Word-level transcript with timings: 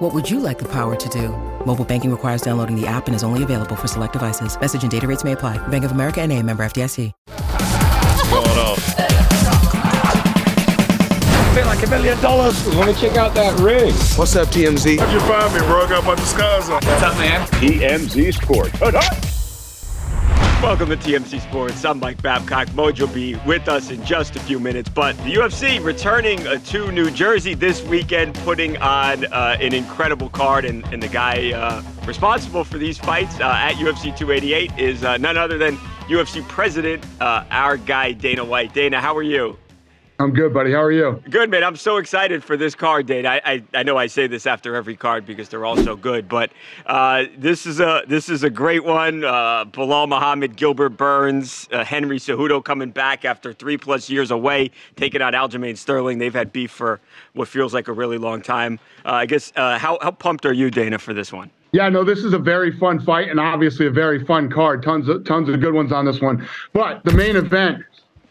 What 0.00 0.14
would 0.14 0.30
you 0.30 0.40
like 0.40 0.58
the 0.58 0.68
power 0.68 0.96
to 0.96 1.08
do? 1.10 1.28
Mobile 1.66 1.84
banking 1.84 2.10
requires 2.10 2.40
downloading 2.40 2.74
the 2.74 2.86
app 2.86 3.06
and 3.06 3.14
is 3.14 3.22
only 3.22 3.42
available 3.42 3.76
for 3.76 3.86
select 3.86 4.14
devices. 4.14 4.58
Message 4.58 4.82
and 4.82 4.90
data 4.90 5.06
rates 5.06 5.24
may 5.24 5.32
apply. 5.32 5.58
Bank 5.68 5.84
of 5.84 5.92
America 5.92 6.22
and 6.22 6.32
a 6.32 6.42
member 6.42 6.62
FDIC. 6.62 7.12
going 7.26 8.58
on? 8.58 8.76
feel 11.54 11.66
like 11.66 11.84
a 11.84 11.90
million 11.90 12.18
dollars. 12.22 12.64
Want 12.76 12.96
to 12.96 12.98
check 12.98 13.18
out 13.18 13.34
that 13.34 13.60
ring? 13.60 13.92
What's 14.16 14.36
up, 14.36 14.48
TMZ? 14.48 15.00
How'd 15.00 15.12
you 15.12 15.20
find 15.20 15.52
me, 15.52 15.60
bro? 15.66 15.84
I 15.84 15.88
got 15.90 16.04
my 16.04 16.14
disguise 16.14 16.70
on. 16.70 16.82
What's 16.82 17.02
up, 17.02 17.18
man? 17.18 17.46
TMZ 17.48 18.42
Sports. 18.42 19.39
Welcome 20.62 20.90
to 20.90 20.96
TMZ 20.98 21.40
Sports. 21.40 21.82
I'm 21.86 22.00
Mike 22.00 22.20
Babcock. 22.20 22.68
Mojo 22.68 23.00
will 23.00 23.14
be 23.14 23.34
with 23.46 23.66
us 23.66 23.90
in 23.90 24.04
just 24.04 24.36
a 24.36 24.40
few 24.40 24.60
minutes. 24.60 24.90
But 24.90 25.16
the 25.24 25.32
UFC 25.36 25.82
returning 25.82 26.46
uh, 26.46 26.58
to 26.66 26.92
New 26.92 27.10
Jersey 27.10 27.54
this 27.54 27.82
weekend, 27.84 28.34
putting 28.34 28.76
on 28.76 29.24
uh, 29.32 29.56
an 29.58 29.72
incredible 29.72 30.28
card. 30.28 30.66
And, 30.66 30.84
and 30.92 31.02
the 31.02 31.08
guy 31.08 31.52
uh, 31.52 31.82
responsible 32.06 32.64
for 32.64 32.76
these 32.76 32.98
fights 32.98 33.40
uh, 33.40 33.44
at 33.46 33.76
UFC 33.76 34.14
288 34.14 34.78
is 34.78 35.02
uh, 35.02 35.16
none 35.16 35.38
other 35.38 35.56
than 35.56 35.78
UFC 36.08 36.46
president, 36.46 37.06
uh, 37.22 37.44
our 37.50 37.78
guy, 37.78 38.12
Dana 38.12 38.44
White. 38.44 38.74
Dana, 38.74 39.00
how 39.00 39.16
are 39.16 39.22
you? 39.22 39.56
I'm 40.20 40.34
good, 40.34 40.52
buddy. 40.52 40.72
How 40.72 40.82
are 40.82 40.92
you? 40.92 41.22
Good, 41.30 41.48
man. 41.50 41.64
I'm 41.64 41.76
so 41.76 41.96
excited 41.96 42.44
for 42.44 42.54
this 42.54 42.74
card, 42.74 43.06
Dana. 43.06 43.26
I, 43.30 43.40
I, 43.42 43.62
I 43.72 43.82
know 43.82 43.96
I 43.96 44.06
say 44.06 44.26
this 44.26 44.46
after 44.46 44.76
every 44.76 44.94
card 44.94 45.24
because 45.24 45.48
they're 45.48 45.64
all 45.64 45.78
so 45.78 45.96
good, 45.96 46.28
but 46.28 46.52
uh, 46.84 47.24
this 47.38 47.64
is 47.64 47.80
a 47.80 48.02
this 48.06 48.28
is 48.28 48.42
a 48.44 48.50
great 48.50 48.84
one. 48.84 49.24
Uh, 49.24 49.64
Belal 49.64 50.06
Muhammad, 50.06 50.56
Gilbert 50.56 50.90
Burns, 50.90 51.70
uh, 51.72 51.84
Henry 51.84 52.18
Cejudo 52.18 52.62
coming 52.62 52.90
back 52.90 53.24
after 53.24 53.54
three 53.54 53.78
plus 53.78 54.10
years 54.10 54.30
away, 54.30 54.70
taking 54.96 55.22
out 55.22 55.32
Aljamain 55.32 55.74
Sterling. 55.74 56.18
They've 56.18 56.34
had 56.34 56.52
beef 56.52 56.70
for 56.70 57.00
what 57.32 57.48
feels 57.48 57.72
like 57.72 57.88
a 57.88 57.92
really 57.92 58.18
long 58.18 58.42
time. 58.42 58.78
Uh, 59.06 59.12
I 59.12 59.26
guess 59.26 59.54
uh, 59.56 59.78
how 59.78 59.98
how 60.02 60.10
pumped 60.10 60.44
are 60.44 60.52
you, 60.52 60.70
Dana, 60.70 60.98
for 60.98 61.14
this 61.14 61.32
one? 61.32 61.50
Yeah, 61.72 61.88
no, 61.88 62.04
this 62.04 62.18
is 62.24 62.34
a 62.34 62.38
very 62.38 62.76
fun 62.78 63.00
fight 63.00 63.30
and 63.30 63.40
obviously 63.40 63.86
a 63.86 63.90
very 63.90 64.22
fun 64.26 64.50
card. 64.50 64.82
Tons 64.82 65.08
of 65.08 65.24
tons 65.24 65.48
of 65.48 65.58
good 65.60 65.72
ones 65.72 65.92
on 65.92 66.04
this 66.04 66.20
one. 66.20 66.46
But 66.74 67.04
the 67.04 67.12
main 67.12 67.36
event 67.36 67.84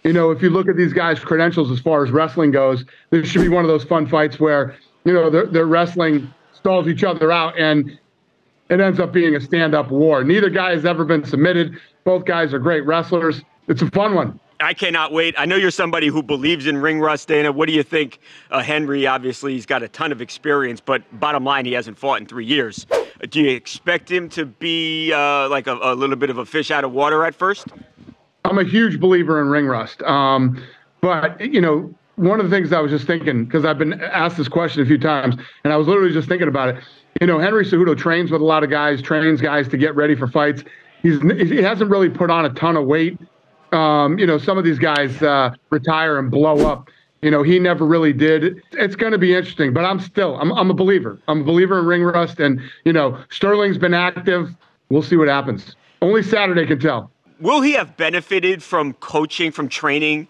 you 0.04 0.14
know, 0.14 0.32
if 0.32 0.42
you 0.42 0.50
look 0.50 0.68
at 0.70 0.78
these 0.78 0.94
guys' 0.94 1.20
credentials 1.20 1.72
as 1.72 1.80
far 1.80 2.04
as 2.04 2.12
wrestling 2.12 2.52
goes, 2.52 2.86
this 3.10 3.28
should 3.28 3.42
be 3.42 3.50
one 3.50 3.64
of 3.64 3.70
those 3.70 3.84
fun 3.84 4.08
fights 4.08 4.40
where, 4.40 4.78
you 5.04 5.14
know, 5.14 5.30
they're 5.30 5.66
wrestling 5.66 6.34
stalls 6.54 6.88
each 6.88 7.04
other 7.04 7.32
out 7.32 7.58
and 7.58 7.98
it 8.70 8.80
ends 8.80 9.00
up 9.00 9.12
being 9.12 9.36
a 9.36 9.42
stand 9.42 9.74
up 9.74 9.90
war. 9.90 10.24
Neither 10.24 10.50
guy 10.50 10.72
has 10.72 10.86
ever 10.86 11.04
been 11.04 11.26
submitted. 11.26 11.80
Both 12.04 12.26
guys 12.26 12.54
are 12.54 12.60
great 12.60 12.86
wrestlers. 12.86 13.42
It's 13.68 13.82
a 13.82 13.90
fun 13.92 14.14
one. 14.14 14.40
I 14.62 14.74
cannot 14.74 15.14
wait. 15.14 15.36
I 15.38 15.46
know 15.46 15.56
you're 15.56 15.72
somebody 15.72 16.08
who 16.08 16.22
believes 16.22 16.68
in 16.68 16.78
ring 16.78 17.00
rust, 17.00 17.30
Dana. 17.30 17.50
What 17.52 17.68
do 17.68 17.74
you 17.74 17.82
think? 17.82 18.20
Uh, 18.52 18.62
Henry, 18.62 19.08
obviously, 19.08 19.54
he's 19.54 19.66
got 19.66 19.84
a 19.84 19.88
ton 19.88 20.12
of 20.12 20.22
experience, 20.22 20.82
but 20.82 21.02
bottom 21.18 21.46
line, 21.46 21.66
he 21.66 21.72
hasn't 21.72 21.98
fought 21.98 22.20
in 22.20 22.28
three 22.28 22.46
years. 22.46 22.86
Do 23.30 23.40
you 23.40 23.52
expect 23.52 24.12
him 24.12 24.28
to 24.30 24.46
be 24.46 25.14
uh, 25.14 25.48
like 25.48 25.68
a, 25.68 25.80
a 25.82 25.96
little 25.96 26.18
bit 26.18 26.30
of 26.30 26.40
a 26.40 26.46
fish 26.46 26.72
out 26.72 26.84
of 26.84 26.92
water 26.92 27.24
at 27.26 27.36
first? 27.36 27.68
I'm 28.50 28.58
a 28.58 28.64
huge 28.64 29.00
believer 29.00 29.40
in 29.42 29.48
ring 29.48 29.68
rust. 29.68 30.02
Um, 30.04 30.62
but 31.02 31.40
you 31.40 31.62
know, 31.62 31.94
one 32.16 32.40
of 32.40 32.50
the 32.50 32.56
things 32.56 32.74
I 32.74 32.82
was 32.82 32.92
just 32.92 33.06
thinking 33.06 33.46
because 33.46 33.64
I've 33.64 33.78
been 33.78 34.02
asked 34.02 34.38
this 34.38 34.48
question 34.48 34.82
a 34.82 34.86
few 34.86 34.98
times, 34.98 35.36
and 35.64 35.72
I 35.72 35.78
was 35.78 35.88
literally 35.88 36.12
just 36.12 36.28
thinking 36.28 36.48
about 36.48 36.70
it. 36.70 36.84
You 37.22 37.28
know, 37.28 37.40
Henry 37.40 37.64
Cejudo 37.64 37.98
trains 37.98 38.32
with 38.32 38.42
a 38.42 38.46
lot 38.46 38.64
of 38.64 38.70
guys, 38.70 39.02
trains 39.02 39.40
guys 39.40 39.68
to 39.70 39.78
get 39.78 39.96
ready 39.96 40.16
for 40.16 40.28
fights. 40.28 40.64
He's 41.04 41.22
he 41.22 41.62
hasn't 41.62 41.90
really 41.90 42.10
put 42.10 42.30
on 42.30 42.46
a 42.46 42.50
ton 42.50 42.76
of 42.76 42.86
weight. 42.86 43.20
Um, 43.72 44.18
you 44.18 44.26
know, 44.26 44.40
some 44.40 44.58
of 44.58 44.64
these 44.64 44.80
guys 44.80 45.22
uh, 45.22 45.52
retire 45.70 46.18
and 46.18 46.32
blow 46.32 46.68
up. 46.68 46.90
You 47.22 47.30
know, 47.30 47.44
he 47.44 47.60
never 47.60 47.86
really 47.86 48.14
did. 48.14 48.62
It's 48.72 48.96
going 48.96 49.12
to 49.12 49.18
be 49.18 49.36
interesting, 49.36 49.74
but 49.74 49.86
I'm 49.86 50.00
still 50.00 50.38
I'm 50.40 50.52
I'm 50.54 50.72
a 50.72 50.74
believer. 50.74 51.20
I'm 51.28 51.42
a 51.42 51.44
believer 51.44 51.80
in 51.80 51.86
ring 51.86 52.04
rust, 52.04 52.40
and 52.40 52.60
you 52.84 52.94
know, 52.94 53.22
Sterling's 53.30 53.78
been 53.78 53.94
active. 53.94 54.56
We'll 54.90 55.04
see 55.04 55.18
what 55.18 55.28
happens. 55.28 55.76
Only 56.02 56.24
Saturday 56.24 56.66
can 56.66 56.80
tell 56.80 57.12
will 57.40 57.62
he 57.62 57.74
have 57.74 57.98
benefited 57.98 58.62
from 58.62 58.94
coaching, 58.94 59.52
from 59.52 59.70
training 59.70 60.28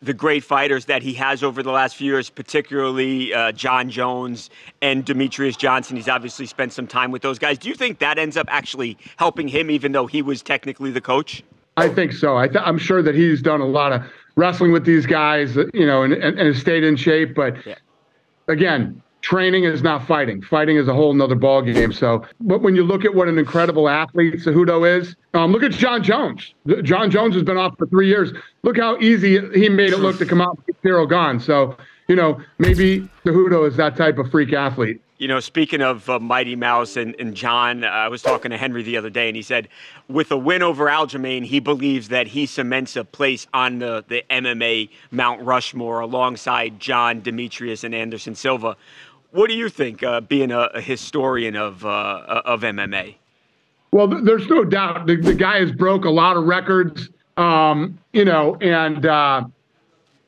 the 0.00 0.12
great 0.12 0.42
fighters 0.42 0.86
that 0.86 1.02
he 1.02 1.14
has 1.14 1.44
over 1.44 1.62
the 1.62 1.70
last 1.70 1.96
few 1.96 2.12
years, 2.12 2.28
particularly 2.28 3.32
uh, 3.32 3.52
Jon 3.52 3.88
Jones 3.88 4.50
and 4.80 5.06
Demetrious 5.06 5.56
Johnson? 5.56 5.96
He's 5.96 6.08
obviously 6.08 6.46
spent 6.46 6.72
some 6.72 6.86
time 6.86 7.10
with 7.10 7.22
those 7.22 7.38
guys. 7.38 7.58
Do 7.58 7.68
you 7.68 7.74
think 7.74 7.98
that 8.00 8.18
ends 8.18 8.36
up 8.36 8.46
actually 8.50 8.98
helping 9.16 9.48
him, 9.48 9.70
even 9.70 9.92
though 9.92 10.06
he 10.06 10.22
was 10.22 10.42
technically 10.42 10.90
the 10.90 11.00
coach? 11.00 11.42
I 11.76 11.88
think 11.88 12.12
so. 12.12 12.36
I 12.36 12.48
am 12.68 12.78
sure 12.78 13.02
that 13.02 13.14
he's 13.14 13.40
done 13.40 13.60
a 13.60 13.66
lot 13.66 13.92
of 13.92 14.02
wrestling 14.36 14.72
with 14.72 14.84
these 14.84 15.06
guys, 15.06 15.56
you 15.72 15.86
know, 15.86 16.02
and, 16.02 16.12
and, 16.12 16.38
and 16.38 16.48
has 16.48 16.58
stayed 16.58 16.84
in 16.84 16.96
shape. 16.96 17.34
But 17.34 17.64
yeah. 17.64 17.76
again, 18.48 19.02
training 19.22 19.64
is 19.64 19.82
not 19.82 20.06
fighting. 20.06 20.42
Fighting 20.42 20.76
is 20.76 20.88
a 20.88 20.94
whole 20.94 21.14
nother 21.14 21.36
ball 21.36 21.62
game. 21.62 21.92
So, 21.92 22.26
but 22.40 22.60
when 22.60 22.76
you 22.76 22.82
look 22.82 23.04
at 23.04 23.14
what 23.14 23.28
an 23.28 23.38
incredible 23.38 23.88
athlete 23.88 24.34
Cejudo 24.34 24.98
is, 24.98 25.16
um, 25.32 25.52
look 25.52 25.62
at 25.62 25.72
Jon 25.72 26.02
Jones. 26.02 26.52
Jon 26.82 27.10
Jones 27.10 27.34
has 27.34 27.44
been 27.44 27.56
off 27.56 27.78
for 27.78 27.86
three 27.86 28.08
years. 28.08 28.32
Look 28.62 28.76
how 28.76 28.98
easy 28.98 29.40
he 29.58 29.68
made 29.68 29.92
it 29.92 29.98
look 29.98 30.18
to 30.18 30.26
come 30.26 30.40
out 30.40 30.58
with 30.66 30.76
zero 30.82 31.06
gone. 31.06 31.40
So, 31.40 31.76
you 32.08 32.16
know, 32.16 32.40
maybe 32.58 33.08
Cejudo 33.24 33.66
is 33.66 33.76
that 33.76 33.96
type 33.96 34.18
of 34.18 34.30
freak 34.30 34.52
athlete. 34.52 35.00
You 35.18 35.28
know, 35.28 35.38
speaking 35.38 35.82
of 35.82 36.10
uh, 36.10 36.18
Mighty 36.18 36.56
Mouse 36.56 36.96
and, 36.96 37.14
and 37.20 37.32
Jon, 37.32 37.84
uh, 37.84 37.86
I 37.86 38.08
was 38.08 38.22
talking 38.22 38.50
to 38.50 38.56
Henry 38.56 38.82
the 38.82 38.96
other 38.96 39.08
day, 39.08 39.28
and 39.28 39.36
he 39.36 39.42
said 39.42 39.68
with 40.08 40.32
a 40.32 40.36
win 40.36 40.62
over 40.62 40.86
Aljamain, 40.86 41.44
he 41.44 41.60
believes 41.60 42.08
that 42.08 42.26
he 42.26 42.44
cements 42.44 42.96
a 42.96 43.04
place 43.04 43.46
on 43.54 43.78
the, 43.78 44.04
the 44.08 44.24
MMA 44.28 44.90
Mount 45.12 45.40
Rushmore 45.42 46.00
alongside 46.00 46.80
Jon, 46.80 47.22
Demetrious, 47.22 47.84
and 47.84 47.94
Anderson 47.94 48.34
Silva. 48.34 48.76
What 49.32 49.48
do 49.48 49.56
you 49.56 49.70
think, 49.70 50.02
uh, 50.02 50.20
being 50.20 50.52
a, 50.52 50.68
a, 50.74 50.80
historian 50.80 51.56
of 51.56 51.86
uh, 51.86 52.42
of 52.44 52.60
MMA? 52.60 53.14
Well, 53.90 54.06
there's 54.06 54.46
no 54.48 54.62
doubt 54.62 55.06
the, 55.06 55.16
the 55.16 55.34
guy 55.34 55.58
has 55.58 55.72
broke 55.72 56.04
a 56.04 56.10
lot 56.10 56.36
of 56.36 56.44
records, 56.44 57.08
um, 57.38 57.98
you 58.12 58.26
know, 58.26 58.56
and 58.56 59.06
uh, 59.06 59.44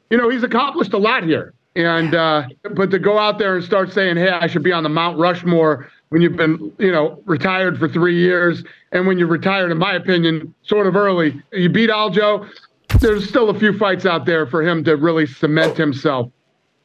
you 0.09 0.17
know 0.17 0.31
he's 0.31 0.43
accomplished 0.43 0.95
a 0.95 0.99
lot 0.99 1.23
here. 1.23 1.53
And 1.77 2.15
uh, 2.15 2.49
but 2.75 2.91
to 2.93 2.99
go 2.99 3.19
out 3.19 3.39
there 3.39 3.57
and 3.57 3.65
start 3.65 3.93
saying, 3.93 4.17
"Hey, 4.17 4.31
I 4.31 4.47
should 4.47 4.63
be 4.63 4.73
on 4.73 4.83
the 4.83 4.89
Mount 4.89 5.19
Rushmore," 5.19 5.91
when 6.09 6.23
you've 6.23 6.37
been, 6.37 6.73
you 6.79 6.91
know, 6.91 7.21
retired 7.27 7.79
for 7.79 7.89
three 7.89 8.19
years, 8.19 8.65
and 8.93 9.07
when 9.07 9.19
you're 9.19 9.29
retired, 9.29 9.71
in 9.71 9.79
my 9.79 9.95
opinion, 9.95 10.55
sort 10.63 10.87
of 10.87 10.97
early, 10.97 11.43
you 11.53 11.69
beat 11.69 11.91
Aljo. 11.91 12.49
There's 13.01 13.29
still 13.29 13.51
a 13.51 13.59
few 13.59 13.77
fights 13.77 14.07
out 14.07 14.25
there 14.25 14.47
for 14.47 14.63
him 14.63 14.83
to 14.85 14.97
really 14.97 15.27
cement 15.27 15.77
himself 15.77 16.31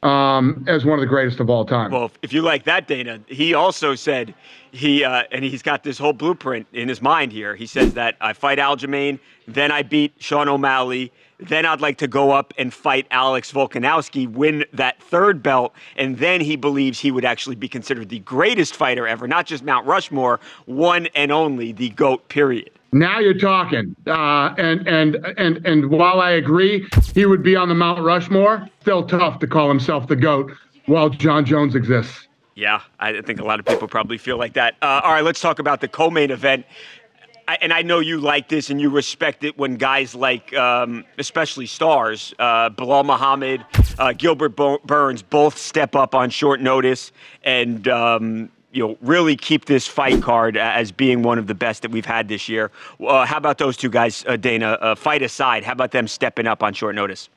um, 0.02 0.64
as 0.66 0.84
one 0.84 0.98
of 0.98 1.00
the 1.00 1.06
greatest 1.06 1.40
of 1.40 1.50
all 1.50 1.64
time. 1.64 1.90
Well, 1.90 2.10
if 2.22 2.32
you 2.32 2.42
like 2.42 2.64
that, 2.64 2.88
Dana, 2.88 3.20
he 3.26 3.54
also 3.54 3.94
said 3.94 4.34
he 4.72 5.04
uh, 5.04 5.24
and 5.32 5.44
he's 5.44 5.62
got 5.62 5.82
this 5.82 5.98
whole 5.98 6.12
blueprint 6.12 6.66
in 6.72 6.88
his 6.88 7.02
mind 7.02 7.32
here. 7.32 7.54
He 7.54 7.66
says 7.66 7.94
that 7.94 8.16
I 8.20 8.32
fight 8.32 8.58
Aljamain, 8.58 9.18
then 9.46 9.70
I 9.70 9.82
beat 9.82 10.14
Sean 10.18 10.48
O'Malley, 10.48 11.12
then 11.38 11.66
I'd 11.66 11.80
like 11.80 11.98
to 11.98 12.08
go 12.08 12.30
up 12.30 12.54
and 12.58 12.72
fight 12.72 13.06
Alex 13.10 13.52
Volkanovski, 13.52 14.30
win 14.30 14.64
that 14.72 15.02
third 15.02 15.42
belt, 15.42 15.74
and 15.96 16.18
then 16.18 16.40
he 16.40 16.56
believes 16.56 16.98
he 16.98 17.10
would 17.10 17.24
actually 17.24 17.56
be 17.56 17.68
considered 17.68 18.08
the 18.08 18.18
greatest 18.20 18.76
fighter 18.76 19.06
ever, 19.06 19.26
not 19.26 19.46
just 19.46 19.64
Mount 19.64 19.86
Rushmore, 19.86 20.40
one 20.66 21.06
and 21.14 21.32
only 21.32 21.72
the 21.72 21.90
GOAT. 21.90 22.28
Period. 22.28 22.70
Now 22.92 23.20
you're 23.20 23.38
talking. 23.38 23.94
Uh, 24.06 24.54
and 24.58 24.86
and 24.88 25.16
and 25.38 25.64
and 25.66 25.90
while 25.90 26.20
I 26.20 26.32
agree 26.32 26.86
he 27.14 27.26
would 27.26 27.42
be 27.42 27.56
on 27.56 27.68
the 27.68 27.74
Mount 27.74 28.02
Rushmore, 28.02 28.68
still 28.80 29.06
tough 29.06 29.38
to 29.40 29.46
call 29.46 29.68
himself 29.68 30.08
the 30.08 30.16
goat 30.16 30.52
while 30.86 31.08
Jon 31.08 31.44
Jones 31.44 31.74
exists. 31.74 32.26
Yeah, 32.56 32.82
I 32.98 33.22
think 33.22 33.40
a 33.40 33.44
lot 33.44 33.58
of 33.60 33.64
people 33.64 33.88
probably 33.88 34.18
feel 34.18 34.36
like 34.36 34.54
that. 34.54 34.74
Uh, 34.82 35.00
all 35.04 35.12
right, 35.12 35.24
let's 35.24 35.40
talk 35.40 35.60
about 35.60 35.80
the 35.80 35.88
co-main 35.88 36.30
event. 36.30 36.66
I, 37.48 37.58
and 37.62 37.72
I 37.72 37.82
know 37.82 38.00
you 38.00 38.20
like 38.20 38.48
this 38.48 38.70
and 38.70 38.80
you 38.80 38.90
respect 38.90 39.44
it 39.44 39.56
when 39.58 39.76
guys 39.76 40.14
like, 40.14 40.54
um, 40.54 41.04
especially 41.18 41.66
stars, 41.66 42.34
uh, 42.38 42.70
Belal 42.70 43.04
Muhammad, 43.04 43.64
uh, 43.98 44.12
Gilbert 44.12 44.56
Burns, 44.84 45.22
both 45.22 45.58
step 45.58 45.96
up 45.96 46.14
on 46.14 46.30
short 46.30 46.60
notice 46.60 47.12
and 47.42 47.88
um, 47.88 48.50
you 48.72 48.86
know, 48.86 48.96
really 49.00 49.36
keep 49.36 49.64
this 49.64 49.86
fight 49.86 50.22
card 50.22 50.56
as 50.56 50.92
being 50.92 51.22
one 51.22 51.38
of 51.38 51.46
the 51.46 51.54
best 51.54 51.82
that 51.82 51.90
we've 51.90 52.06
had 52.06 52.28
this 52.28 52.48
year. 52.48 52.70
Uh, 53.04 53.26
how 53.26 53.36
about 53.36 53.58
those 53.58 53.76
two 53.76 53.90
guys, 53.90 54.24
uh, 54.28 54.36
Dana? 54.36 54.78
Uh, 54.80 54.94
fight 54.94 55.22
aside, 55.22 55.64
how 55.64 55.72
about 55.72 55.90
them 55.90 56.06
stepping 56.06 56.46
up 56.46 56.62
on 56.62 56.72
short 56.72 56.94
notice? 56.94 57.28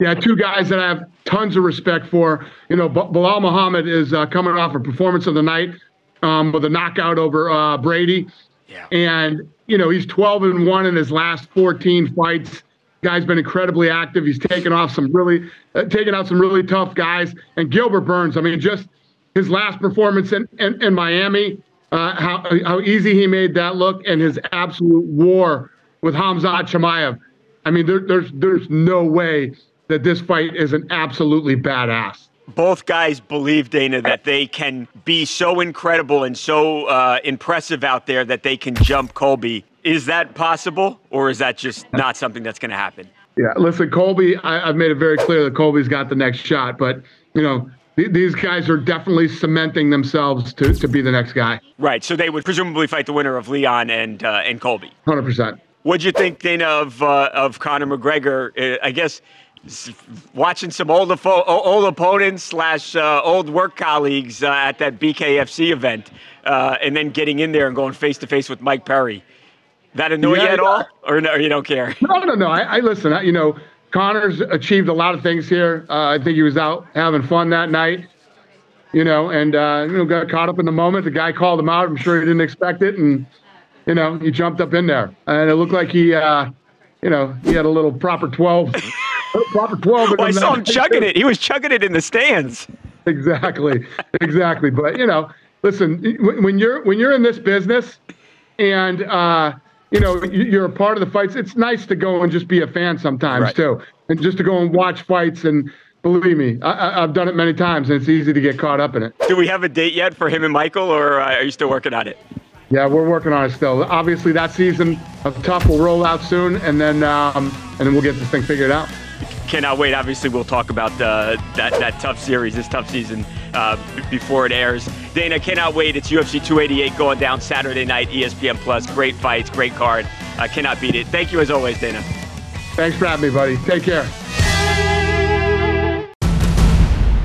Yeah, 0.00 0.14
two 0.14 0.36
guys 0.36 0.70
that 0.70 0.78
I 0.78 0.88
have 0.88 1.04
tons 1.26 1.56
of 1.56 1.64
respect 1.64 2.06
for. 2.06 2.46
You 2.70 2.76
know, 2.76 2.88
B- 2.88 3.00
Belal 3.00 3.42
Muhammad 3.42 3.86
is 3.86 4.14
uh, 4.14 4.24
coming 4.26 4.54
off 4.54 4.74
a 4.74 4.80
performance 4.80 5.26
of 5.26 5.34
the 5.34 5.42
night 5.42 5.74
um, 6.22 6.52
with 6.52 6.64
a 6.64 6.70
knockout 6.70 7.18
over 7.18 7.50
uh, 7.50 7.76
Brady. 7.76 8.26
Yeah. 8.66 8.86
And, 8.90 9.52
you 9.66 9.76
know, 9.76 9.90
he's 9.90 10.06
12 10.06 10.44
and 10.44 10.66
1 10.66 10.86
in 10.86 10.96
his 10.96 11.10
last 11.10 11.50
14 11.50 12.14
fights. 12.14 12.62
Guy's 13.02 13.24
been 13.24 13.38
incredibly 13.38 13.90
active. 13.90 14.24
He's 14.24 14.38
taken 14.38 14.72
off 14.72 14.94
some 14.94 15.12
really, 15.12 15.50
uh, 15.74 15.84
taken 15.84 16.14
out 16.14 16.26
some 16.28 16.40
really 16.40 16.62
tough 16.62 16.94
guys. 16.94 17.34
And 17.56 17.70
Gilbert 17.70 18.02
Burns, 18.02 18.36
I 18.36 18.40
mean, 18.40 18.58
just 18.60 18.88
his 19.34 19.48
last 19.48 19.78
performance 19.78 20.32
in, 20.32 20.48
in, 20.58 20.82
in 20.82 20.94
Miami, 20.94 21.62
uh, 21.92 22.14
how, 22.14 22.44
how 22.64 22.80
easy 22.80 23.14
he 23.14 23.26
made 23.26 23.54
that 23.54 23.76
look, 23.76 24.02
and 24.06 24.20
his 24.20 24.38
absolute 24.52 25.06
war 25.06 25.70
with 26.02 26.14
Khamzat 26.14 26.62
Chimaev. 26.68 27.18
I 27.64 27.70
mean, 27.70 27.86
there, 27.86 28.00
there's 28.00 28.30
there's 28.32 28.68
no 28.70 29.04
way 29.04 29.52
that 29.88 30.02
this 30.02 30.20
fight 30.20 30.56
is 30.56 30.72
an 30.72 30.86
absolutely 30.90 31.56
badass 31.56 32.30
both 32.54 32.86
guys 32.86 33.20
believe 33.20 33.70
Dana 33.70 34.02
that 34.02 34.24
they 34.24 34.46
can 34.46 34.88
be 35.04 35.24
so 35.24 35.60
incredible 35.60 36.24
and 36.24 36.36
so 36.36 36.86
uh, 36.86 37.18
impressive 37.24 37.84
out 37.84 38.06
there 38.06 38.24
that 38.24 38.42
they 38.42 38.56
can 38.56 38.74
jump 38.74 39.14
Colby. 39.14 39.64
Is 39.84 40.06
that 40.06 40.34
possible, 40.34 41.00
or 41.10 41.30
is 41.30 41.38
that 41.38 41.56
just 41.56 41.90
not 41.92 42.16
something 42.16 42.42
that's 42.42 42.58
going 42.58 42.70
to 42.70 42.76
happen? 42.76 43.08
Yeah, 43.38 43.52
listen, 43.56 43.90
Colby. 43.90 44.36
I, 44.38 44.66
have 44.66 44.76
made 44.76 44.90
it 44.90 44.96
very 44.96 45.16
clear 45.16 45.44
that 45.44 45.54
Colby's 45.54 45.88
got 45.88 46.08
the 46.08 46.16
next 46.16 46.38
shot, 46.38 46.76
but 46.78 47.02
you 47.34 47.42
know. 47.42 47.70
Th- 47.96 48.10
these 48.10 48.34
guys 48.34 48.68
are 48.68 48.76
definitely 48.76 49.28
cementing 49.28 49.90
themselves 49.90 50.52
to, 50.54 50.72
to 50.72 50.88
be 50.88 51.02
the 51.02 51.10
next 51.10 51.32
guy. 51.32 51.60
Right. 51.78 52.02
So 52.04 52.16
they 52.16 52.30
would 52.30 52.44
presumably 52.44 52.86
fight 52.86 53.06
the 53.06 53.12
winner 53.12 53.36
of 53.36 53.48
Leon 53.48 53.90
and 53.90 54.22
uh, 54.22 54.42
and 54.44 54.60
Colby. 54.60 54.92
Hundred 55.04 55.22
percent. 55.22 55.60
What'd 55.82 56.04
you 56.04 56.12
think, 56.12 56.40
Dana, 56.40 56.66
of 56.66 57.02
uh, 57.02 57.30
of 57.32 57.58
Conor 57.58 57.86
McGregor? 57.86 58.50
Uh, 58.58 58.78
I 58.82 58.90
guess 58.90 59.22
watching 60.34 60.70
some 60.70 60.90
old 60.90 61.10
old 61.24 61.84
opponents 61.84 62.42
slash 62.44 62.96
uh, 62.96 63.22
old 63.22 63.50
work 63.50 63.76
colleagues 63.76 64.42
uh, 64.42 64.50
at 64.50 64.78
that 64.78 64.98
BKFC 64.98 65.70
event, 65.70 66.10
uh, 66.44 66.76
and 66.82 66.96
then 66.96 67.10
getting 67.10 67.38
in 67.38 67.52
there 67.52 67.66
and 67.66 67.76
going 67.76 67.92
face 67.92 68.18
to 68.18 68.26
face 68.26 68.48
with 68.48 68.60
Mike 68.60 68.84
Perry. 68.84 69.22
That 69.94 70.12
annoy 70.12 70.36
yeah, 70.36 70.42
you 70.42 70.48
at 70.48 70.60
all, 70.60 70.86
or 71.02 71.20
no? 71.20 71.34
You 71.34 71.48
don't 71.48 71.66
care? 71.66 71.96
No, 72.00 72.20
no, 72.20 72.34
no. 72.34 72.46
I, 72.46 72.60
I 72.60 72.78
listen. 72.78 73.12
I, 73.12 73.22
you 73.22 73.32
know, 73.32 73.56
Conor's 73.92 74.40
achieved 74.40 74.88
a 74.88 74.92
lot 74.92 75.14
of 75.14 75.22
things 75.22 75.48
here. 75.48 75.86
Uh, 75.88 76.08
I 76.08 76.18
think 76.18 76.36
he 76.36 76.42
was 76.42 76.56
out 76.56 76.86
having 76.94 77.22
fun 77.22 77.50
that 77.50 77.70
night. 77.70 78.06
You 78.92 79.04
know, 79.04 79.30
and 79.30 79.54
uh, 79.54 79.86
you 79.88 79.98
know, 79.98 80.04
got 80.04 80.28
caught 80.28 80.48
up 80.48 80.58
in 80.58 80.66
the 80.66 80.72
moment. 80.72 81.04
The 81.04 81.12
guy 81.12 81.30
called 81.30 81.60
him 81.60 81.68
out. 81.68 81.88
I'm 81.88 81.96
sure 81.96 82.18
he 82.18 82.26
didn't 82.26 82.40
expect 82.40 82.82
it, 82.82 82.98
and 82.98 83.24
you 83.86 83.94
know, 83.94 84.18
he 84.18 84.32
jumped 84.32 84.60
up 84.60 84.74
in 84.74 84.88
there, 84.88 85.14
and 85.28 85.48
it 85.48 85.54
looked 85.54 85.72
like 85.72 85.90
he, 85.90 86.12
uh, 86.12 86.50
you 87.00 87.08
know, 87.08 87.32
he 87.44 87.52
had 87.52 87.66
a 87.66 87.68
little 87.68 87.92
proper 87.92 88.26
twelve. 88.26 88.74
proper 89.52 89.76
12. 89.76 90.18
Well, 90.18 90.26
I 90.26 90.32
saw 90.32 90.54
him 90.54 90.64
chugging 90.64 91.04
it. 91.04 91.16
He 91.16 91.24
was 91.24 91.38
chugging 91.38 91.70
it 91.70 91.84
in 91.84 91.92
the 91.92 92.00
stands. 92.00 92.66
Exactly, 93.06 93.86
exactly. 94.20 94.70
But 94.70 94.98
you 94.98 95.06
know, 95.06 95.30
listen, 95.62 96.16
when 96.42 96.58
you're 96.58 96.82
when 96.84 96.98
you're 96.98 97.12
in 97.12 97.22
this 97.22 97.38
business, 97.38 97.98
and 98.58 99.02
uh, 99.04 99.54
you 99.90 100.00
know 100.00 100.22
you're 100.24 100.64
a 100.64 100.70
part 100.70 100.96
of 100.96 101.04
the 101.04 101.10
fights, 101.10 101.34
it's 101.34 101.56
nice 101.56 101.86
to 101.86 101.96
go 101.96 102.22
and 102.22 102.30
just 102.32 102.48
be 102.48 102.62
a 102.62 102.66
fan 102.66 102.98
sometimes 102.98 103.44
right. 103.44 103.56
too, 103.56 103.80
and 104.08 104.20
just 104.20 104.38
to 104.38 104.44
go 104.44 104.58
and 104.58 104.72
watch 104.74 105.02
fights 105.02 105.44
and. 105.44 105.70
Believe 106.02 106.38
me, 106.38 106.58
I, 106.62 107.02
have 107.02 107.12
done 107.12 107.28
it 107.28 107.36
many 107.36 107.52
times, 107.52 107.90
and 107.90 108.00
it's 108.00 108.08
easy 108.08 108.32
to 108.32 108.40
get 108.40 108.58
caught 108.58 108.80
up 108.80 108.96
in 108.96 109.02
it. 109.02 109.14
Do 109.28 109.36
we 109.36 109.46
have 109.48 109.64
a 109.64 109.68
date 109.68 109.92
yet 109.92 110.14
for 110.14 110.30
him 110.30 110.44
and 110.44 110.50
Michael, 110.50 110.88
or 110.88 111.20
uh, 111.20 111.34
are 111.34 111.42
you 111.42 111.50
still 111.50 111.68
working 111.68 111.92
on 111.92 112.08
it? 112.08 112.16
Yeah, 112.70 112.86
we're 112.86 113.06
working 113.06 113.34
on 113.34 113.44
it 113.44 113.50
still. 113.50 113.84
Obviously, 113.84 114.32
that 114.32 114.50
season 114.50 114.98
of 115.26 115.36
TUF 115.42 115.66
will 115.66 115.76
roll 115.76 116.06
out 116.06 116.22
soon, 116.22 116.56
and 116.56 116.80
then 116.80 117.02
um, 117.02 117.54
and 117.78 117.80
then 117.80 117.92
we'll 117.92 118.00
get 118.00 118.14
this 118.14 118.30
thing 118.30 118.42
figured 118.42 118.70
out 118.70 118.88
cannot 119.50 119.78
wait. 119.78 119.94
Obviously, 119.94 120.30
we'll 120.30 120.44
talk 120.44 120.70
about 120.70 120.92
uh, 121.00 121.36
that 121.56 121.72
that 121.80 122.00
TUF 122.00 122.18
series, 122.18 122.54
this 122.54 122.68
TUF 122.68 122.88
season, 122.88 123.26
uh, 123.52 123.76
before 124.10 124.46
it 124.46 124.52
airs. 124.52 124.88
Dana, 125.14 125.40
cannot 125.40 125.74
wait. 125.74 125.96
It's 125.96 126.10
UFC 126.10 126.44
288 126.44 126.96
going 126.96 127.18
down 127.18 127.40
Saturday 127.40 127.84
night, 127.84 128.08
ESPN 128.10 128.56
Plus. 128.56 128.86
Great 128.86 129.16
fights, 129.16 129.50
great 129.50 129.74
card. 129.74 130.06
I 130.38 130.44
uh, 130.44 130.48
cannot 130.48 130.80
beat 130.80 130.94
it. 130.94 131.06
Thank 131.08 131.32
you 131.32 131.40
as 131.40 131.50
always, 131.50 131.78
Dana. 131.80 132.00
Thanks 132.74 132.96
for 132.96 133.06
having 133.06 133.30
me, 133.30 133.34
buddy. 133.34 133.56
Take 133.58 133.82
care. 133.82 134.08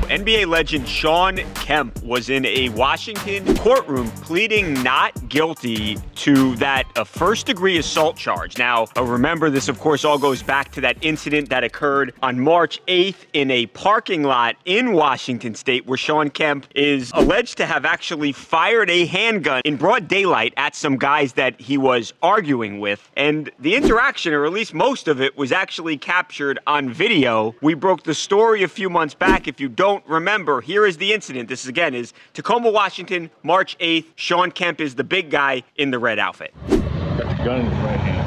NBA 0.09 0.47
legend 0.47 0.87
Shawn 0.87 1.37
Kemp 1.55 2.03
was 2.03 2.29
in 2.29 2.45
a 2.45 2.69
Washington 2.69 3.55
courtroom 3.57 4.07
pleading 4.21 4.83
not 4.83 5.29
guilty 5.29 5.97
to 6.15 6.55
that 6.57 6.85
a 6.95 7.03
first 7.03 7.47
degree 7.47 7.79
assault 7.79 8.15
charge. 8.15 8.59
Now, 8.59 8.85
uh, 8.95 9.03
remember, 9.03 9.49
this 9.49 9.67
of 9.67 9.79
course 9.79 10.05
all 10.05 10.19
goes 10.19 10.43
back 10.43 10.71
to 10.73 10.81
that 10.81 10.97
incident 11.01 11.49
that 11.49 11.63
occurred 11.63 12.13
on 12.21 12.39
March 12.39 12.79
8th 12.87 13.25
in 13.33 13.49
a 13.49 13.65
parking 13.67 14.21
lot 14.21 14.55
in 14.65 14.93
Washington 14.93 15.55
state 15.55 15.87
where 15.87 15.97
Shawn 15.97 16.29
Kemp 16.29 16.67
is 16.75 17.11
alleged 17.15 17.57
to 17.57 17.65
have 17.65 17.83
actually 17.83 18.31
fired 18.31 18.91
a 18.91 19.07
handgun 19.07 19.61
in 19.65 19.75
broad 19.75 20.07
daylight 20.07 20.53
at 20.55 20.75
some 20.75 20.97
guys 20.97 21.33
that 21.33 21.59
he 21.59 21.79
was 21.79 22.13
arguing 22.21 22.79
with. 22.79 23.09
And 23.17 23.49
the 23.59 23.75
interaction, 23.75 24.33
or 24.33 24.45
at 24.45 24.53
least 24.53 24.75
most 24.75 25.07
of 25.07 25.19
it, 25.19 25.35
was 25.35 25.51
actually 25.51 25.97
captured 25.97 26.59
on 26.67 26.91
video. 26.91 27.55
We 27.61 27.73
broke 27.73 28.03
the 28.03 28.13
story 28.13 28.61
a 28.61 28.67
few 28.67 28.89
months 28.89 29.15
back. 29.15 29.47
If 29.47 29.59
you 29.59 29.67
don't 29.67 30.04
remember, 30.07 30.61
here 30.61 30.85
is 30.85 30.97
the 30.97 31.13
incident. 31.13 31.49
This 31.49 31.67
again 31.67 31.93
is 31.93 32.13
Tacoma, 32.33 32.69
Washington, 32.71 33.29
March 33.43 33.77
8th. 33.79 34.05
Shawn 34.15 34.51
Kemp 34.51 34.79
is 34.81 34.95
the 34.95 35.03
big 35.03 35.29
guy 35.29 35.63
in 35.75 35.91
the 35.91 35.99
red 35.99 36.19
outfit. 36.19 36.53
Got 36.67 36.77
the 36.77 37.43
gun 37.43 37.61
in 37.61 37.65
his 37.67 37.79
right 37.79 37.99
hand. 37.99 38.25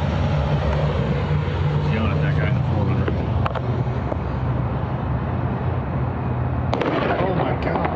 He's 1.85 1.95
yelling 1.95 2.13
at 2.13 2.21
that 2.23 2.37
guy 2.39 2.49
in 2.49 2.55
the 2.55 2.61
400. 2.75 3.09
Oh 7.21 7.35
my 7.35 7.53
God. 7.65 7.95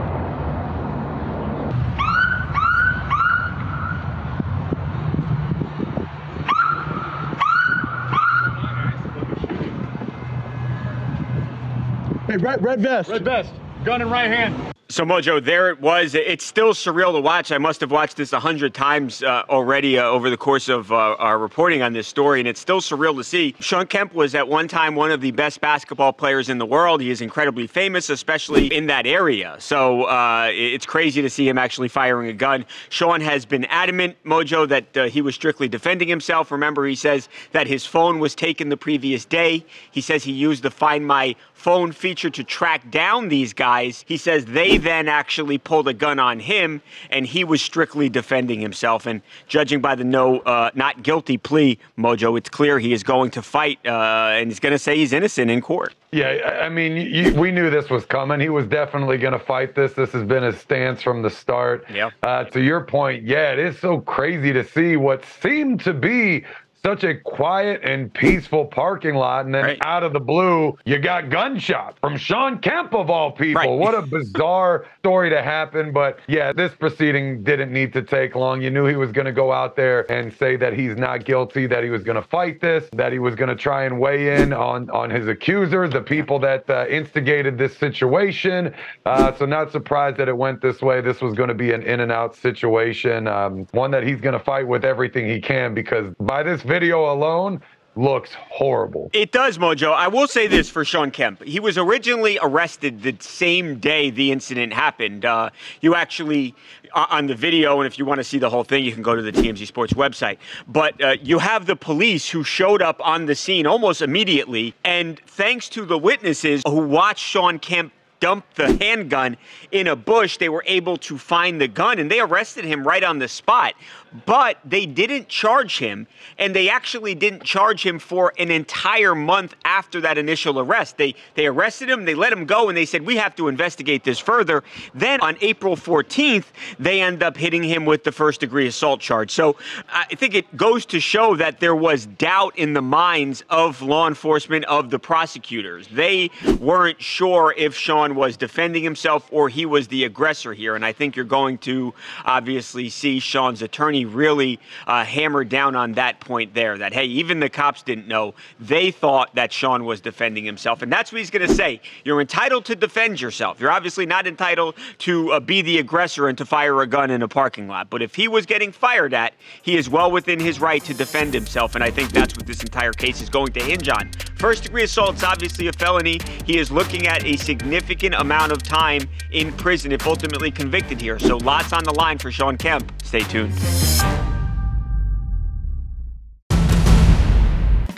Hey, 12.27 12.37
red, 12.39 12.63
red 12.63 12.81
vest. 12.81 13.11
Red 13.11 13.25
vest. 13.25 13.53
Gun 13.85 14.01
in 14.01 14.09
right 14.09 14.31
hand. 14.31 14.73
So 14.93 15.05
Mojo, 15.07 15.43
there 15.43 15.71
it 15.71 15.81
was. 15.81 16.15
It's 16.15 16.45
still 16.45 16.75
surreal 16.75 17.15
to 17.15 17.21
watch. 17.23 17.51
I 17.51 17.57
must 17.57 17.81
have 17.81 17.91
watched 17.91 18.19
this 18.19 18.35
a 18.35 18.39
hundred 18.39 18.75
times 18.75 19.23
uh, 19.23 19.43
already 19.49 19.99
uh, 19.99 20.05
over 20.05 20.29
the 20.29 20.37
course 20.37 20.69
of 20.69 20.93
uh, 20.93 21.17
our 21.19 21.39
reporting 21.39 21.81
on 21.81 21.95
this 21.95 22.07
story, 22.07 22.41
and 22.41 22.47
it's 22.47 22.61
still 22.61 22.83
surreal 22.83 23.17
to 23.17 23.25
see. 23.25 23.55
Shawn 23.59 23.87
Kemp 23.87 24.13
was 24.13 24.35
at 24.35 24.47
one 24.47 24.69
time 24.69 24.95
one 24.95 25.11
of 25.11 25.23
the 25.23 25.31
best 25.31 25.63
basketball 25.63 26.13
players 26.13 26.51
in 26.51 26.59
the 26.59 26.67
world. 26.67 27.01
He 27.01 27.11
is 27.11 27.23
incredibly 27.23 27.67
famous, 27.67 28.11
especially 28.11 28.67
in 28.67 28.87
that 28.89 29.07
area. 29.07 29.57
So 29.61 30.03
uh, 30.03 30.51
it's 30.53 30.85
crazy 30.85 31.23
to 31.23 31.31
see 31.31 31.49
him 31.49 31.57
actually 31.57 31.89
firing 31.89 32.29
a 32.29 32.35
gun. 32.35 32.67
Shawn 32.91 33.23
has 33.23 33.47
been 33.47 33.65
adamant, 33.67 34.23
Mojo, 34.25 34.69
that 34.69 34.95
uh, 34.95 35.05
he 35.05 35.23
was 35.23 35.35
strictly 35.35 35.69
defending 35.69 36.07
himself. 36.07 36.51
Remember, 36.51 36.85
he 36.85 36.97
says 36.97 37.31
that 37.53 37.67
his 37.67 37.87
phone 37.87 38.19
was 38.19 38.35
taken 38.35 38.69
the 38.69 38.77
previous 38.77 39.25
day. 39.25 39.65
He 39.91 40.03
says 40.03 40.23
he 40.23 40.33
used 40.33 40.63
the 40.63 40.71
Find 40.71 41.07
My 41.07 41.35
phone 41.63 41.93
feature 41.93 42.29
to 42.29 42.43
track 42.43 42.91
down 42.91 43.29
these 43.29 43.53
guys. 43.53 44.05
He 44.09 44.17
says 44.17 44.45
they 44.47 44.79
then 44.79 45.07
actually 45.07 45.59
pulled 45.59 45.87
a 45.87 45.95
gun 45.95 46.19
on 46.19 46.41
him, 46.41 46.83
and 47.09 47.25
he 47.25 47.45
was 47.45 47.63
strictly 47.63 48.09
defending 48.09 48.61
himself. 48.61 49.07
And 49.07 49.23
judging 49.47 49.81
by 49.81 49.95
the 49.95 50.03
no, 50.03 50.41
uh, 50.41 50.73
not 50.75 51.05
guilty 51.05 51.39
plea, 51.39 51.79
Mojo, 51.97 52.37
it's 52.37 52.49
clear 52.49 52.81
he 52.81 52.93
is 52.93 53.05
going 53.05 53.31
to 53.31 53.43
fight, 53.43 53.79
uh, 53.87 54.39
and 54.39 54.51
he's 54.51 54.59
going 54.59 54.73
to 54.73 54.79
say 54.79 54.97
he's 54.97 55.13
innocent 55.13 55.53
in 55.53 55.61
court. 55.61 55.95
Yeah, 56.11 56.61
I 56.61 56.69
mean, 56.69 56.97
you, 56.97 57.33
we 57.41 57.51
knew 57.53 57.71
this 57.71 57.89
was 57.89 58.05
coming. 58.05 58.39
He 58.39 58.51
was 58.51 58.67
definitely 58.67 59.17
going 59.17 59.33
to 59.33 59.39
fight 59.39 59.75
this. 59.75 59.95
This 59.95 60.11
has 60.11 60.25
been 60.25 60.43
his 60.43 60.59
stance 60.59 61.01
from 61.01 61.23
the 61.23 61.31
start. 61.31 61.87
Yeah. 61.91 62.11
Uh, 62.23 62.45
to 62.45 62.61
your 62.61 62.83
point, 62.83 63.25
yeah, 63.25 63.53
it 63.53 63.59
is 63.59 63.79
so 63.79 64.01
crazy 64.01 64.53
to 64.53 64.63
see 64.63 64.97
what 64.97 65.25
seemed 65.41 65.81
to 65.85 65.95
be 65.95 66.45
such 66.85 67.05
a 67.05 67.15
quiet 67.15 67.81
and 67.85 68.13
peaceful 68.13 68.65
parking 68.65 69.15
lot, 69.15 69.45
and 69.45 69.55
then 69.55 69.65
right. 69.65 69.79
out 69.83 70.03
of 70.03 70.13
the 70.13 70.21
blue, 70.21 70.77
you 70.85 70.99
got 70.99 71.31
gunshot 71.31 71.97
from 72.01 72.17
Shawn 72.17 72.59
Kemp 72.59 72.93
of 72.93 73.09
all 73.09 73.31
people. 73.31 73.63
Right. 73.63 73.79
What 73.79 73.95
a 73.95 74.03
bizarre 74.03 74.87
story 74.99 75.31
to 75.31 75.43
happen. 75.43 75.93
But 75.93 76.19
yeah, 76.27 76.53
this 76.53 76.75
proceeding 76.75 77.45
didn't 77.45 77.73
need 77.73 77.93
to 77.93 78.03
take 78.03 78.35
long. 78.35 78.61
You 78.63 78.71
knew 78.71 78.87
he 78.87 78.97
was 78.97 79.13
going 79.13 79.27
to 79.27 79.33
go 79.33 79.53
out 79.53 79.77
there 79.77 80.11
and 80.11 80.33
say 80.35 80.57
that 80.57 80.73
he's 80.73 80.97
not 80.97 81.25
guilty, 81.25 81.69
that 81.69 81.85
he 81.85 81.91
was 81.91 82.03
going 82.03 82.21
to 82.21 82.29
fight 82.29 82.61
this, 82.61 82.89
that 82.95 83.13
he 83.13 83.21
was 83.21 83.37
going 83.37 83.49
to 83.49 83.57
try 83.57 83.85
and 83.85 84.01
weigh 84.01 84.43
in 84.43 84.53
on 84.53 84.91
on 84.91 85.09
his 85.09 85.29
accusers, 85.29 85.91
the 85.91 86.01
people 86.01 86.41
that 86.41 86.69
uh, 86.69 86.87
instigated 86.89 87.59
this 87.59 87.77
situation. 87.77 88.75
Uh, 89.07 89.33
so 89.37 89.47
not 89.47 89.71
surprised 89.71 90.17
that 90.17 90.29
it 90.29 90.37
went 90.37 90.61
this 90.61 90.83
way. 90.83 91.01
This 91.01 91.21
was 91.21 91.35
going 91.35 91.49
to 91.49 91.55
be 91.55 91.73
an 91.73 91.83
in 91.83 92.01
and 92.01 92.11
out 92.11 92.35
situation, 92.35 93.29
um, 93.29 93.69
one 93.71 93.93
that 93.93 94.03
he's 94.03 94.21
going 94.21 94.37
to 94.37 94.45
fight 94.45 94.67
with 94.67 94.85
everything 94.85 95.29
he 95.29 95.41
can 95.41 95.75
because 95.75 96.13
by 96.19 96.43
this 96.43 96.63
video 96.73 97.13
alone 97.13 97.61
looks 97.97 98.33
horrible. 98.33 99.11
It 99.13 99.31
does, 99.31 99.59
Mojo. 99.59 99.93
I 99.93 100.09
will 100.09 100.27
say 100.27 100.47
this 100.47 100.71
for 100.71 100.87
Shawn 100.87 101.11
Kemp. 101.11 101.43
He 101.43 101.61
was 101.61 101.77
originally 101.77 102.39
arrested 102.41 103.03
the 103.03 103.15
same 103.21 103.79
day 103.79 104.09
the 104.09 104.33
incident 104.33 104.73
happened. 104.73 105.27
Uh, 105.27 105.51
you 105.83 105.95
actually, 105.95 106.55
uh, 106.95 107.05
on 107.11 107.27
the 107.27 107.35
video, 107.35 107.79
and 107.81 107.87
if 107.87 107.99
you 107.99 108.07
want 108.07 108.21
to 108.21 108.25
see 108.25 108.39
the 108.39 108.49
whole 108.49 108.65
thing, 108.65 108.87
you 108.87 108.93
can 108.93 109.03
go 109.03 109.15
to 109.15 109.21
the 109.21 109.33
TMZ 109.33 109.67
Sports 109.67 109.93
website. 109.93 110.39
But 110.67 110.99
uh, 111.03 111.17
you 111.23 111.39
have 111.41 111.67
the 111.67 111.77
police 111.77 112.31
who 112.31 112.43
showed 112.43 112.81
up 112.81 112.99
on 113.05 113.27
the 113.27 113.35
scene 113.35 113.67
almost 113.67 114.01
immediately. 114.01 114.75
And 114.83 115.21
thanks 115.27 115.69
to 115.71 115.85
the 115.85 115.99
witnesses 115.99 116.63
who 116.67 116.79
watched 116.79 117.23
Shawn 117.23 117.59
Kemp 117.59 117.93
dumped 118.23 118.55
the 118.55 118.73
handgun 118.77 119.37
in 119.73 119.89
a 119.89 119.97
bush, 119.97 120.37
they 120.39 120.49
were 120.49 120.63
able 120.67 120.97
to 120.97 121.19
find 121.19 121.61
the 121.61 121.67
gun 121.67 121.99
and 121.99 122.09
they 122.09 122.21
arrested 122.21 122.65
him 122.65 122.87
right 122.87 123.03
on 123.03 123.19
the 123.19 123.27
spot. 123.27 123.75
But 124.27 124.59
they 124.65 124.87
didn't 124.87 125.29
charge 125.29 125.79
him, 125.79 126.07
and 126.39 126.55
they 126.55 126.69
actually 126.69 127.15
didn't 127.15 127.45
charge 127.45 127.85
him 127.85 127.99
for 127.99 128.33
an 128.39 128.51
entire 128.51 129.15
month 129.15 129.55
after 129.65 130.01
that 130.03 130.19
initial 130.19 130.59
arrest. 130.59 130.99
They 130.99 131.15
they 131.35 131.47
arrested 131.47 131.89
him, 131.89 132.05
they 132.05 132.15
let 132.15 132.33
him 132.33 132.45
go, 132.45 132.69
and 132.69 132.77
they 132.77 132.85
said 132.85 133.03
we 133.07 133.17
have 133.17 133.35
to 133.37 133.49
investigate 133.49 134.05
this 134.05 134.19
further. 134.19 134.63
Then 134.95 135.21
on 135.21 135.37
April 135.41 135.77
14th, 135.77 136.47
they 136.79 137.01
end 137.01 137.23
up 137.23 137.37
hitting 137.37 137.63
him 137.63 137.87
with 137.87 138.05
the 138.05 138.13
first 138.13 138.41
degree 138.41 138.67
assault 138.67 139.01
charge. 139.01 139.31
So 139.31 139.57
I 139.89 140.05
think 140.15 140.35
it 140.35 140.57
goes 140.57 140.85
to 140.87 141.01
show 141.01 141.37
that 141.37 141.61
there 141.61 141.75
was 141.75 142.07
doubt 142.07 142.59
in 142.59 142.75
the 142.75 142.83
minds 142.83 143.43
of 143.49 143.81
law 143.81 144.09
enforcement 144.09 144.65
of 144.67 144.91
the 144.91 144.99
prosecutors. 144.99 145.89
They 145.89 146.31
weren't 146.59 147.01
sure 147.01 147.55
if 147.57 147.75
Shawn 147.75 148.15
was 148.15 148.37
defending 148.37 148.83
himself 148.83 149.29
or 149.31 149.49
he 149.49 149.67
was 149.67 149.89
the 149.89 150.05
aggressor 150.05 150.53
here, 150.53 150.75
and 150.75 150.85
I 150.85 150.93
think 150.93 151.17
you're 151.17 151.25
going 151.25 151.59
to 151.59 151.95
obviously 152.25 152.89
see 152.89 153.19
Shawn's 153.19 153.63
attorney 153.63 154.02
really 154.05 154.59
uh, 154.87 155.05
hammer 155.05 155.45
down 155.45 155.77
on 155.77 155.93
that 155.93 156.21
point 156.21 156.55
there. 156.55 156.79
That 156.79 156.93
hey, 156.93 157.05
even 157.05 157.41
the 157.41 157.49
cops 157.49 157.83
didn't 157.83 158.09
know. 158.09 158.35
They 158.61 158.91
thought 158.91 159.35
that 159.35 159.53
Shawn 159.53 159.85
was 159.85 160.01
defending 160.01 160.45
himself, 160.45 160.83
and 160.83 160.93
that's 160.93 161.13
what 161.13 161.19
he's 161.19 161.31
going 161.31 161.47
to 161.47 161.55
say. 161.55 161.81
You're 162.05 162.21
entitled 162.21 162.65
to 162.67 162.77
defend 162.77 163.21
yourself. 163.21 163.61
You're 163.61 163.71
obviously 163.71 164.07
not 164.07 164.27
entitled 164.27 164.77
to 164.99 165.33
uh, 165.33 165.41
be 165.41 165.63
the 165.63 165.79
aggressor 165.79 166.29
and 166.29 166.37
to 166.39 166.45
fire 166.45 166.81
a 166.83 166.87
gun 166.87 167.11
in 167.11 167.23
a 167.23 167.29
parking 167.29 167.69
lot. 167.69 167.91
But 167.91 168.03
if 168.03 168.15
he 168.15 168.29
was 168.29 168.47
getting 168.47 168.73
fired 168.73 169.15
at, 169.15 169.35
he 169.63 169.77
is 169.77 169.89
well 169.89 170.11
within 170.11 170.41
his 170.41 170.61
right 170.61 170.83
to 170.85 170.95
defend 170.95 171.35
himself, 171.35 171.75
and 171.75 171.85
I 171.85 171.91
think 171.91 172.13
that's 172.13 172.37
what 172.37 172.47
this 172.47 172.63
entire 172.63 172.93
case 172.93 173.21
is 173.21 173.29
going 173.29 173.53
to 173.53 173.63
hinge 173.63 173.89
on. 173.89 174.11
First 174.37 174.65
degree 174.65 174.83
assault 174.83 175.17
is 175.17 175.25
obviously 175.25 175.69
a 175.69 175.73
felony. 175.73 176.21
He 176.47 176.59
is 176.59 176.71
looking 176.71 177.07
at 177.07 177.25
a 177.25 177.37
significant 177.37 178.15
amount 178.15 178.53
of 178.53 178.63
time 178.63 179.03
in 179.31 179.53
prison 179.53 179.93
if 179.93 180.07
ultimately 180.07 180.51
convicted 180.51 181.01
here. 181.01 181.19
So 181.19 181.37
lots 181.39 181.73
on 181.73 181.85
the 181.85 181.95
line 181.95 182.19
for 182.19 182.31
Shawn 182.31 182.57
Kemp. 182.57 182.91
Stay 183.03 183.23
tuned. 183.23 183.53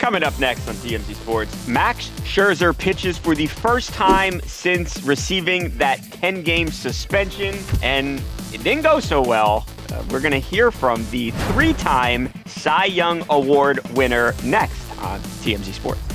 Coming 0.05 0.21
up 0.21 0.37
next 0.37 0.67
on 0.67 0.75
TMZ 0.75 1.15
Sports, 1.15 1.67
Max 1.67 2.09
Scherzer 2.19 2.77
pitches 2.77 3.17
for 3.17 3.33
the 3.33 3.47
first 3.47 3.91
time 3.91 4.39
since 4.41 5.01
receiving 5.01 5.75
that 5.79 5.99
10 6.11 6.43
game 6.43 6.67
suspension, 6.67 7.55
and 7.81 8.21
it 8.53 8.63
didn't 8.63 8.83
go 8.83 8.99
so 8.99 9.19
well. 9.19 9.65
Uh, 9.91 10.03
we're 10.11 10.19
going 10.19 10.31
to 10.31 10.37
hear 10.37 10.69
from 10.69 11.03
the 11.09 11.31
three 11.31 11.73
time 11.73 12.31
Cy 12.45 12.85
Young 12.85 13.25
Award 13.31 13.79
winner 13.95 14.35
next 14.43 14.79
on 14.99 15.19
TMZ 15.41 15.73
Sports. 15.73 16.14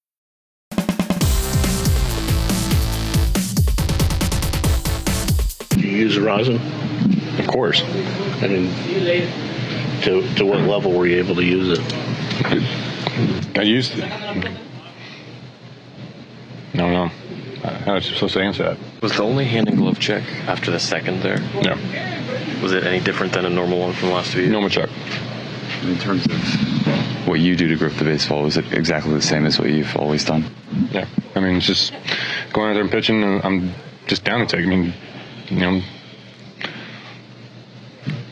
Do 6.01 6.07
you 6.07 6.13
use 6.13 6.19
rosin? 6.19 6.55
Of 7.37 7.45
course. 7.45 7.83
I 7.83 8.47
mean, 8.47 8.71
to, 10.01 10.33
to 10.33 10.45
what 10.45 10.61
level 10.61 10.93
were 10.93 11.05
you 11.05 11.19
able 11.19 11.35
to 11.35 11.43
use 11.43 11.77
it? 11.77 13.55
I 13.55 13.61
used 13.61 13.99
it. 13.99 14.09
No, 16.73 16.89
no. 16.89 17.07
How 17.85 17.93
was 17.93 18.07
supposed 18.07 18.33
to 18.33 18.41
answer 18.41 18.63
that? 18.63 18.79
Was 19.03 19.15
the 19.15 19.21
only 19.21 19.45
hand 19.45 19.67
and 19.67 19.77
glove 19.77 19.99
check 19.99 20.23
after 20.47 20.71
the 20.71 20.79
second 20.79 21.21
there? 21.21 21.39
No. 21.61 21.77
Was 22.63 22.71
it 22.73 22.83
any 22.83 22.99
different 22.99 23.33
than 23.33 23.45
a 23.45 23.49
normal 23.51 23.81
one 23.81 23.93
from 23.93 24.09
last 24.09 24.33
week? 24.33 24.49
Normal 24.49 24.71
check. 24.71 24.89
In 25.83 25.99
terms 25.99 26.25
of 26.25 27.27
what 27.27 27.39
you 27.39 27.55
do 27.55 27.67
to 27.67 27.75
grip 27.75 27.93
the 27.93 28.05
baseball, 28.05 28.47
is 28.47 28.57
it 28.57 28.73
exactly 28.73 29.13
the 29.13 29.21
same 29.21 29.45
as 29.45 29.59
what 29.59 29.69
you've 29.69 29.95
always 29.97 30.25
done? 30.25 30.45
Yeah. 30.89 31.05
I 31.35 31.41
mean, 31.41 31.57
it's 31.57 31.67
just 31.67 31.93
going 32.53 32.71
out 32.71 32.73
there 32.73 32.81
and 32.81 32.89
pitching, 32.89 33.21
and 33.21 33.45
I'm 33.45 33.75
just 34.07 34.23
down 34.23 34.39
to 34.39 34.47
take. 34.47 34.65
I 34.65 34.67
mean, 34.67 34.95
you 35.51 35.59
know, 35.59 35.81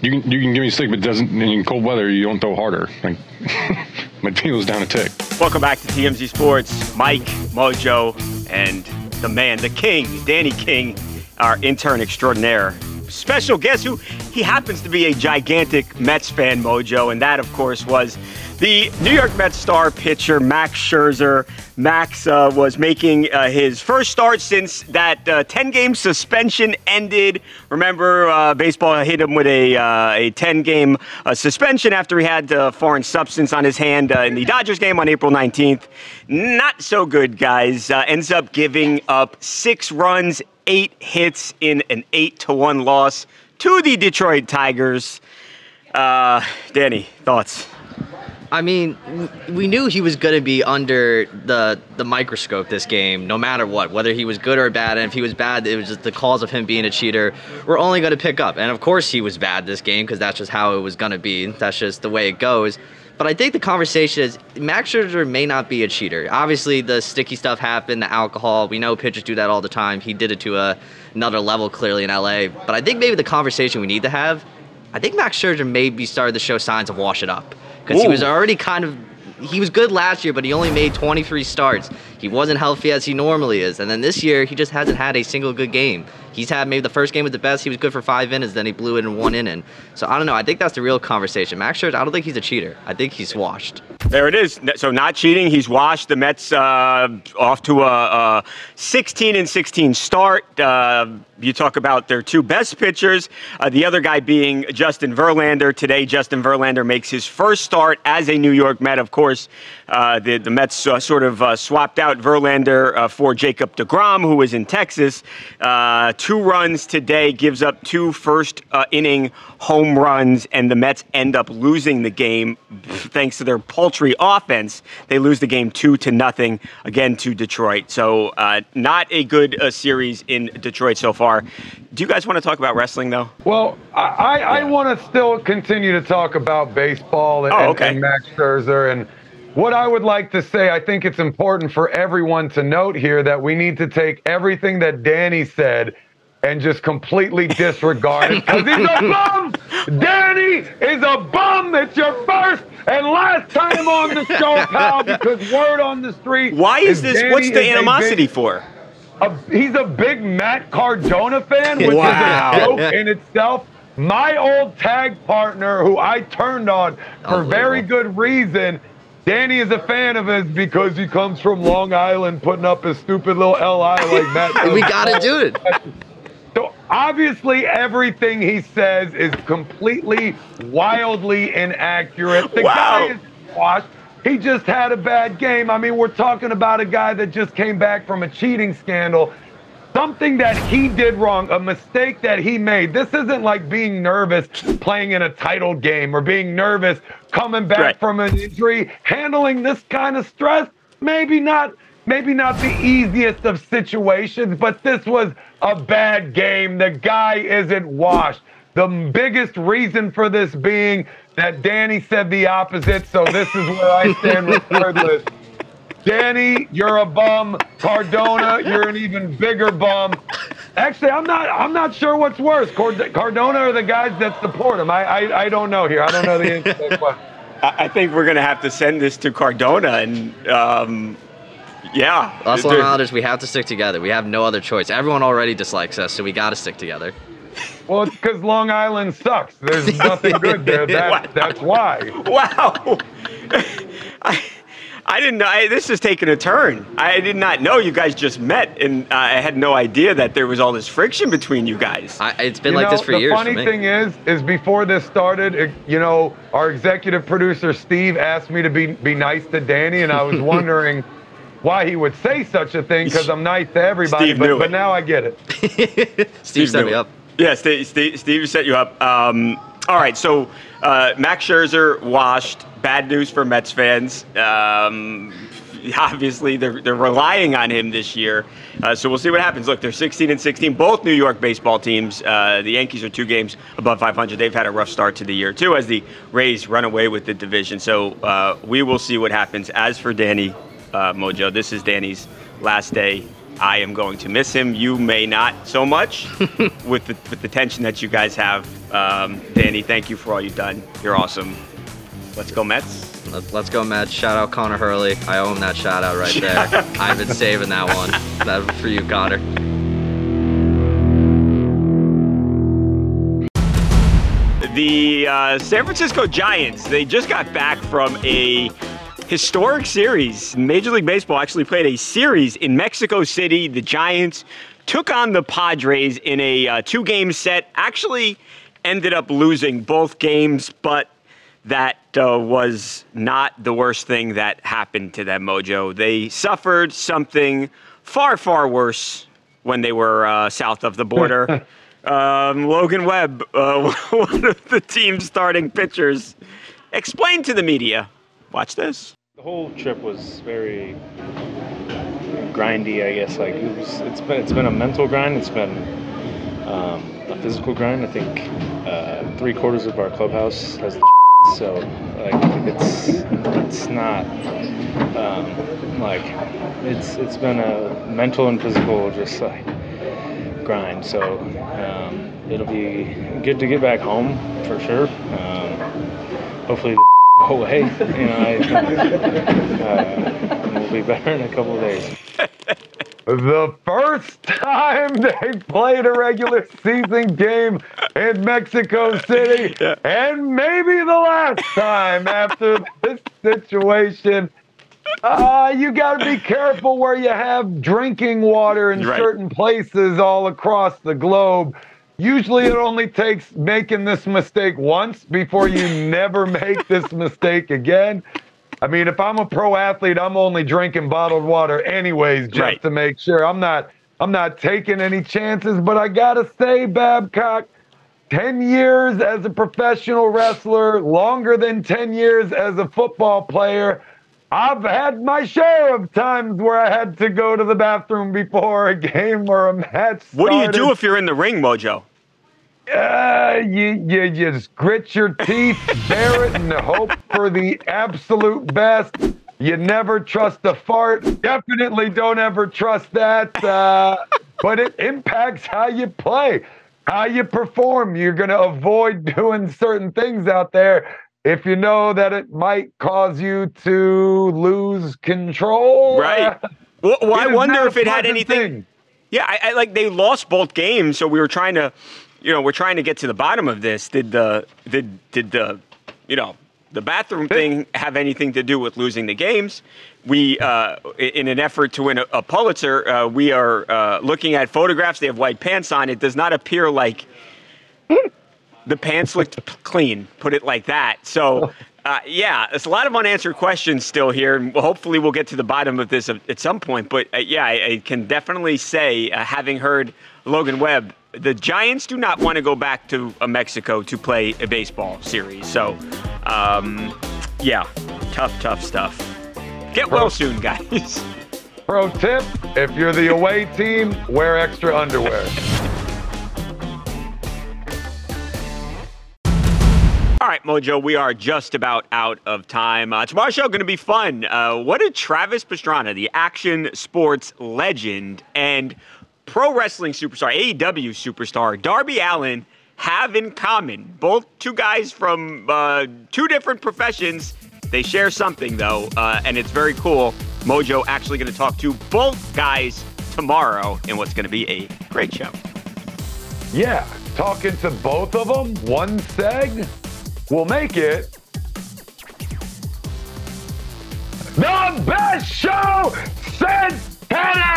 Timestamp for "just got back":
317.03-317.77